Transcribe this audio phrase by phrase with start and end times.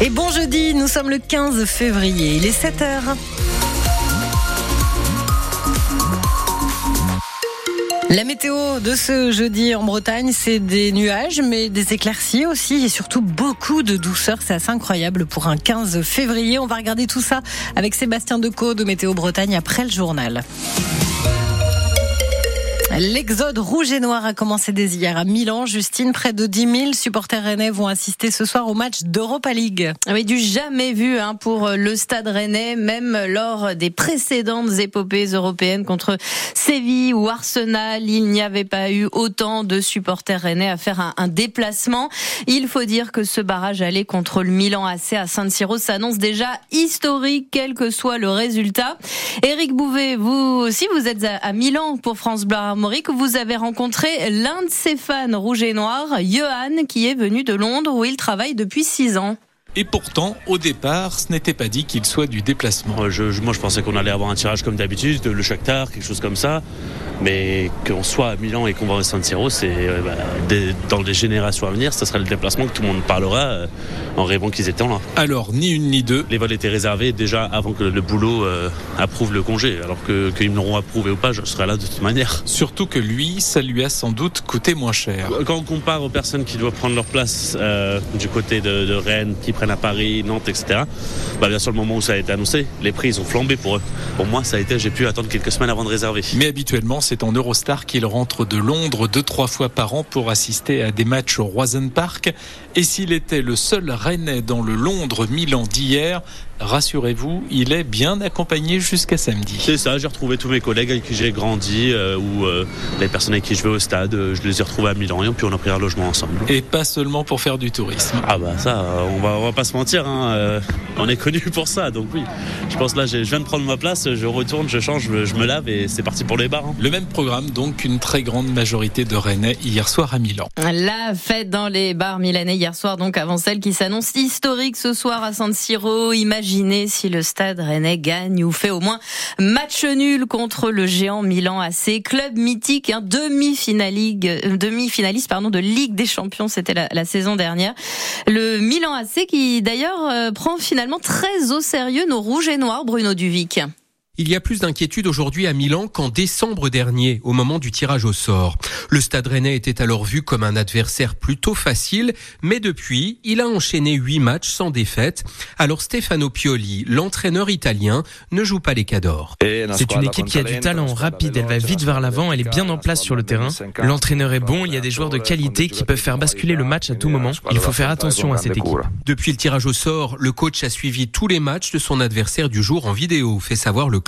[0.00, 3.16] Et bon jeudi, nous sommes le 15 février, il est 7h.
[8.10, 12.88] La météo de ce jeudi en Bretagne, c'est des nuages, mais des éclaircies aussi, et
[12.88, 14.38] surtout beaucoup de douceur.
[14.40, 16.60] C'est assez incroyable pour un 15 février.
[16.60, 17.40] On va regarder tout ça
[17.74, 20.44] avec Sébastien Decaux de Météo Bretagne après le journal.
[23.00, 25.66] L'exode rouge et noir a commencé dès hier à Milan.
[25.66, 29.92] Justine, près de 10 000 supporters rennais vont assister ce soir au match d'Europa League.
[30.10, 35.84] Oui, du jamais vu hein, pour le stade rennais, même lors des précédentes épopées européennes
[35.84, 36.16] contre
[36.54, 41.28] Séville ou Arsenal, il n'y avait pas eu autant de supporters rennais à faire un,
[41.28, 42.08] déplacement.
[42.48, 46.18] Il faut dire que ce barrage aller contre le Milan AC à San Siro s'annonce
[46.18, 48.98] déjà historique, quel que soit le résultat.
[49.46, 52.58] Éric Bouvet, vous aussi, vous êtes à, à Milan pour France Bleu
[53.12, 57.54] vous avez rencontré l'un de ses fans rouge et noir, Johan, qui est venu de
[57.54, 59.36] Londres où il travaille depuis six ans.
[59.78, 63.08] Et pourtant, au départ, ce n'était pas dit qu'il soit du déplacement.
[63.10, 66.18] Je, moi, je pensais qu'on allait avoir un tirage comme d'habitude, le Shakhtar, quelque chose
[66.18, 66.64] comme ça.
[67.22, 70.56] Mais qu'on soit à Milan et qu'on va au San Siro, c'est euh, bah,
[70.88, 73.66] dans les générations à venir, ce sera le déplacement que tout le monde parlera euh,
[74.16, 74.98] en rêvant qu'ils étaient là.
[75.16, 76.26] Alors, ni une ni deux.
[76.30, 79.78] Les vols étaient réservés déjà avant que le boulot euh, approuve le congé.
[79.82, 82.42] Alors qu'ils que me l'auront approuvé ou pas, je serai là de toute manière.
[82.44, 85.30] Surtout que lui, ça lui a sans doute coûté moins cher.
[85.46, 88.94] Quand on compare aux personnes qui doivent prendre leur place euh, du côté de, de,
[88.94, 90.82] Rennes, qui prennent à Paris, Nantes, etc.,
[91.46, 93.76] bien sûr, le moment où ça a été annoncé, les prix ils ont flambé pour
[93.76, 93.82] eux.
[94.16, 96.22] Pour moi, ça a été, j'ai pu attendre quelques semaines avant de réserver.
[96.36, 100.30] Mais habituellement, c'est en Eurostar qu'il rentre de Londres deux, trois fois par an pour
[100.30, 102.32] assister à des matchs au Roisen Park.
[102.76, 106.22] Et s'il était le seul Rennais dans le Londres-Milan d'hier,
[106.60, 109.56] rassurez-vous, il est bien accompagné jusqu'à samedi.
[109.60, 112.66] C'est ça, j'ai retrouvé tous mes collègues avec qui j'ai grandi euh, ou euh,
[113.00, 115.22] les personnes avec qui je vais au stade, euh, je les ai retrouvés à Milan
[115.22, 116.38] et puis on a pris un logement ensemble.
[116.48, 118.16] Et pas seulement pour faire du tourisme.
[118.26, 118.84] Ah bah ça,
[119.16, 120.60] on va, on va pas se mentir, hein,
[120.96, 122.22] on est connu pour ça, donc oui.
[122.70, 125.46] Je pense là, je viens de prendre ma place, je retourne, je change, je me
[125.46, 126.64] lave et c'est parti pour les bars.
[126.66, 126.74] Hein.
[126.80, 130.48] Le même programme, donc une très grande majorité de Rennais hier soir à Milan.
[130.56, 134.92] La fête dans les bars milanais hier soir, donc avant celle qui s'annonce historique ce
[134.92, 136.12] soir à San Siro.
[136.48, 139.00] Imaginez si le stade rennais gagne ou fait au moins
[139.38, 144.18] match nul contre le géant Milan AC, club mythique, hein, demi-finaliste
[144.56, 147.74] demi -finaliste, pardon, de Ligue des Champions, c'était la, la, saison dernière.
[148.26, 152.86] Le Milan AC qui d'ailleurs euh, prend finalement très au sérieux nos rouges et noirs,
[152.86, 153.60] Bruno Duvic.
[154.20, 158.04] Il y a plus d'inquiétude aujourd'hui à Milan qu'en décembre dernier, au moment du tirage
[158.04, 158.58] au sort.
[158.90, 162.12] Le Stade Rennais était alors vu comme un adversaire plutôt facile,
[162.42, 165.22] mais depuis, il a enchaîné huit matchs sans défaite.
[165.56, 168.02] Alors Stefano Pioli, l'entraîneur italien,
[168.32, 169.36] ne joue pas les cadors.
[169.40, 172.50] C'est une équipe qui a du talent, rapide, elle va vite vers l'avant, elle est
[172.50, 173.50] bien en place sur le terrain.
[173.80, 176.64] L'entraîneur est bon, il y a des joueurs de qualité qui peuvent faire basculer le
[176.64, 177.30] match à tout moment.
[177.52, 178.78] Il faut faire attention à cette équipe.
[179.06, 182.48] Depuis le tirage au sort, le coach a suivi tous les matchs de son adversaire
[182.48, 184.00] du jour en vidéo, fait savoir le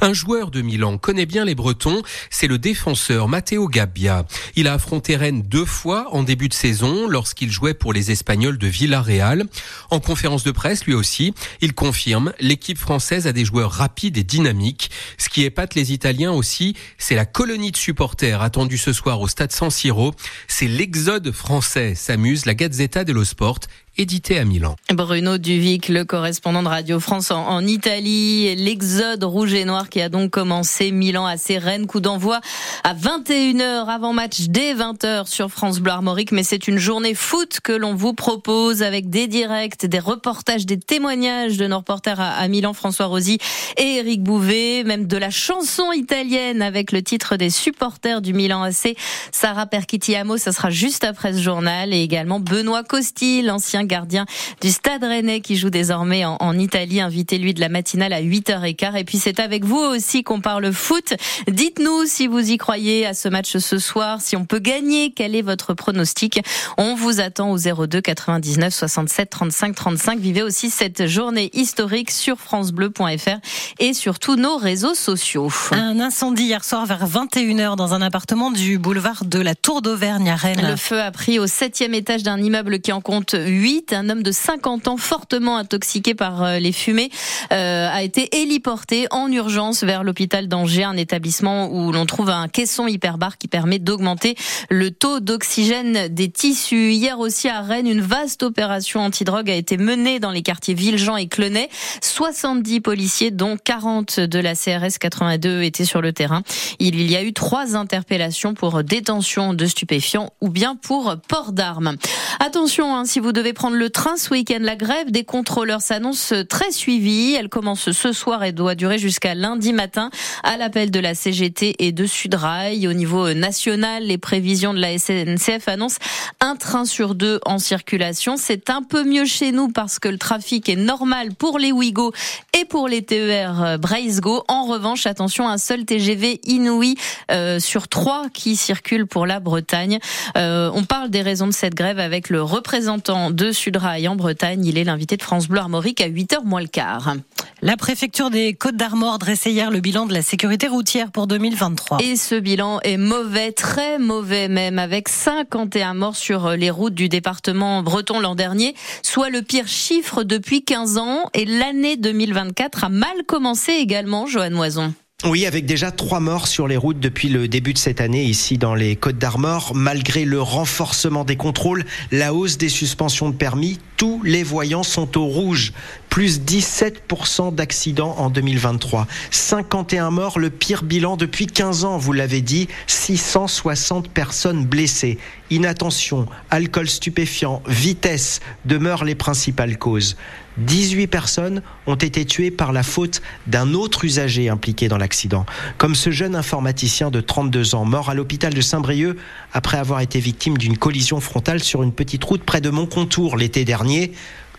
[0.00, 4.26] Un joueur de Milan connaît bien les Bretons, c'est le défenseur Matteo Gabbia.
[4.56, 8.58] Il a affronté Rennes deux fois en début de saison lorsqu'il jouait pour les Espagnols
[8.58, 9.44] de Villarreal.
[9.90, 14.24] En conférence de presse, lui aussi, il confirme l'équipe française a des joueurs rapides et
[14.24, 14.90] dynamiques.
[15.18, 19.28] Ce qui épate les Italiens aussi, c'est la colonie de supporters attendue ce soir au
[19.28, 20.14] stade San Siro.
[20.48, 23.60] C'est l'exode français, s'amuse la Gazzetta dello Sport
[23.98, 24.76] édité à Milan.
[24.92, 30.08] Bruno Duvic, le correspondant de Radio France en, Italie, l'exode rouge et noir qui a
[30.08, 30.90] donc commencé.
[30.92, 32.40] Milan à Rennes, coup d'envoi
[32.84, 37.60] à 21h avant match dès 20h sur France Bleu Armorique, mais c'est une journée foot
[37.62, 42.46] que l'on vous propose avec des directs, des reportages, des témoignages de nos reporters à,
[42.48, 43.38] Milan, François Rosy
[43.76, 48.62] et Eric Bouvet, même de la chanson italienne avec le titre des supporters du Milan
[48.62, 48.96] AC,
[49.30, 51.92] Sarah Perchitiamo, ça sera juste après ce journal.
[51.92, 53.42] Et également Benoît Costi,
[53.84, 54.26] gardien
[54.60, 57.00] du Stade Rennais qui joue désormais en, en Italie.
[57.00, 58.96] Invitez-lui de la matinale à 8h15.
[58.96, 61.14] Et puis c'est avec vous aussi qu'on parle foot.
[61.48, 65.34] Dites-nous si vous y croyez à ce match ce soir, si on peut gagner, quel
[65.34, 66.40] est votre pronostic?
[66.78, 70.18] On vous attend au 02 99 67 35 35.
[70.18, 73.38] Vivez aussi cette journée historique sur francebleu.fr
[73.78, 75.50] et sur tous nos réseaux sociaux.
[75.72, 80.28] Un incendie hier soir vers 21h dans un appartement du boulevard de la Tour d'Auvergne
[80.30, 80.66] à Rennes.
[80.68, 84.22] Le feu a pris au septième étage d'un immeuble qui en compte 8 un homme
[84.22, 87.10] de 50 ans fortement intoxiqué par euh, les fumées
[87.52, 92.48] euh, a été héliporté en urgence vers l'hôpital d'Angers, un établissement où l'on trouve un
[92.48, 94.36] caisson hyperbar qui permet d'augmenter
[94.68, 96.92] le taux d'oxygène des tissus.
[96.92, 101.16] Hier aussi à Rennes, une vaste opération antidrogue a été menée dans les quartiers Villejean
[101.16, 101.68] et Clenay.
[102.00, 106.42] 70 policiers, dont 40 de la CRS 82, étaient sur le terrain.
[106.78, 111.96] Il y a eu trois interpellations pour détention de stupéfiants ou bien pour port d'armes.
[112.40, 114.58] Attention, hein, si vous devez le train ce week-end.
[114.60, 117.34] La grève des contrôleurs s'annonce très suivie.
[117.34, 120.10] Elle commence ce soir et doit durer jusqu'à lundi matin
[120.42, 122.88] à l'appel de la CGT et de Sudrail.
[122.88, 125.98] Au niveau national, les prévisions de la SNCF annoncent
[126.40, 128.36] un train sur deux en circulation.
[128.36, 132.12] C'est un peu mieux chez nous parce que le trafic est normal pour les Ouigo
[132.58, 134.44] et pour les TER Braisgo.
[134.48, 136.96] En revanche, attention, un seul TGV Inouï
[137.30, 139.98] euh, sur trois qui circule pour la Bretagne.
[140.36, 144.64] Euh, on parle des raisons de cette grève avec le représentant de Sudrail en Bretagne.
[144.64, 147.14] Il est l'invité de France Bleu Armorique à 8h moins le quart.
[147.60, 151.98] La préfecture des Côtes d'Armor dressait hier le bilan de la sécurité routière pour 2023.
[152.02, 157.08] Et ce bilan est mauvais, très mauvais même, avec 51 morts sur les routes du
[157.08, 161.30] département breton l'an dernier, soit le pire chiffre depuis 15 ans.
[161.34, 164.92] Et l'année 2024 a mal commencé également, Johan Moison.
[165.24, 168.58] Oui, avec déjà trois morts sur les routes depuis le début de cette année ici
[168.58, 169.70] dans les Côtes d'Armor.
[169.72, 175.16] Malgré le renforcement des contrôles, la hausse des suspensions de permis, tous les voyants sont
[175.16, 175.72] au rouge.
[176.08, 179.06] Plus 17% d'accidents en 2023.
[179.30, 182.66] 51 morts, le pire bilan depuis 15 ans, vous l'avez dit.
[182.88, 185.18] 660 personnes blessées.
[185.50, 190.16] Inattention, alcool stupéfiant, vitesse demeurent les principales causes.
[190.58, 195.46] 18 personnes ont été tuées par la faute d'un autre usager impliqué dans l'accident,
[195.78, 199.16] comme ce jeune informaticien de 32 ans mort à l'hôpital de Saint-Brieuc
[199.52, 203.64] après avoir été victime d'une collision frontale sur une petite route près de Montcontour l'été
[203.64, 204.12] dernier dernier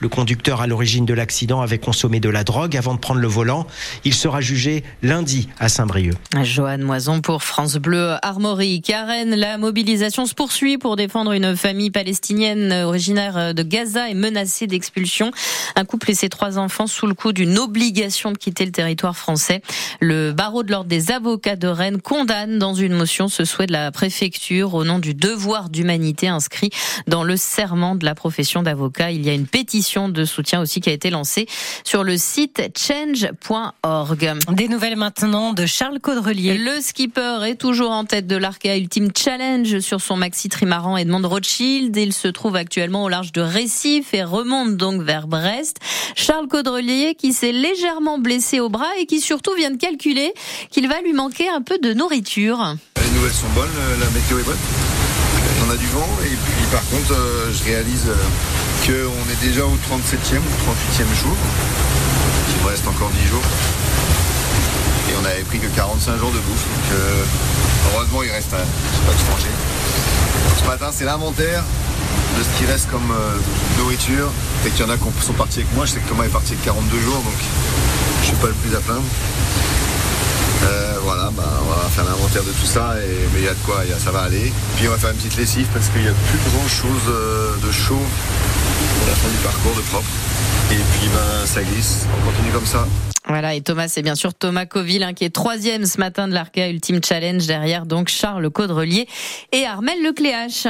[0.03, 3.27] le conducteur à l'origine de l'accident avait consommé de la drogue avant de prendre le
[3.27, 3.65] volant.
[4.03, 6.17] Il sera jugé lundi à Saint-Brieuc.
[6.43, 8.89] Joanne Moison pour France Bleu Armorique.
[8.89, 14.67] À la mobilisation se poursuit pour défendre une famille palestinienne originaire de Gaza et menacée
[14.67, 15.31] d'expulsion.
[15.77, 19.15] Un couple et ses trois enfants sous le coup d'une obligation de quitter le territoire
[19.15, 19.61] français.
[20.01, 23.71] Le barreau de l'ordre des avocats de Rennes condamne dans une motion ce souhait de
[23.71, 26.71] la préfecture au nom du devoir d'humanité inscrit
[27.07, 29.11] dans le serment de la profession d'avocat.
[29.11, 31.47] Il y a une pétition de soutien aussi qui a été lancée
[31.83, 34.33] sur le site change.org.
[34.51, 36.57] Des nouvelles maintenant de Charles Caudrelier.
[36.57, 41.27] Le skipper est toujours en tête de l'Arca Ultimate Challenge sur son maxi trimaran Edmond
[41.27, 41.95] Rothschild.
[41.95, 45.77] Il se trouve actuellement au large de Récif et remonte donc vers Brest.
[46.15, 50.33] Charles Caudrelier qui s'est légèrement blessé au bras et qui surtout vient de calculer
[50.71, 52.75] qu'il va lui manquer un peu de nourriture.
[52.97, 53.69] Les nouvelles sont bonnes,
[53.99, 54.57] la météo est bonne.
[55.65, 58.15] On a du vent et puis par contre euh, je réalise euh,
[58.85, 61.37] qu'on est déjà au 37e ou 38e jour.
[62.55, 63.43] Il me reste encore 10 jours.
[65.09, 66.65] Et on n'avait pris que 45 jours de bouffe.
[66.67, 67.23] Donc euh,
[67.93, 69.47] heureusement il reste un pas manger.
[70.59, 71.63] Ce matin c'est l'inventaire
[72.37, 73.13] de ce qui reste comme
[73.79, 74.29] nourriture.
[74.65, 75.85] Et qu'il y en a qui sont partis avec moi.
[75.85, 77.39] Je sais que Thomas est parti avec 42 jours donc
[78.21, 79.03] je suis pas le plus à plaindre.
[80.63, 83.53] Euh, voilà, bah, on va faire l'inventaire de tout ça, et, mais il y a
[83.53, 84.51] de quoi, ça va aller.
[84.77, 87.55] Puis on va faire une petite lessive parce qu'il n'y a plus grand chose euh,
[87.57, 88.01] de chaud
[88.99, 90.07] pour la fin du parcours, de propre.
[90.71, 92.87] Et puis ben, ça glisse, on continue comme ça.
[93.27, 96.33] Voilà, et Thomas, c'est bien sûr Thomas Coville hein, qui est troisième ce matin de
[96.33, 99.07] l'Arca Ultime Challenge derrière donc Charles Caudrelier
[99.51, 100.67] et Armel Lecléache.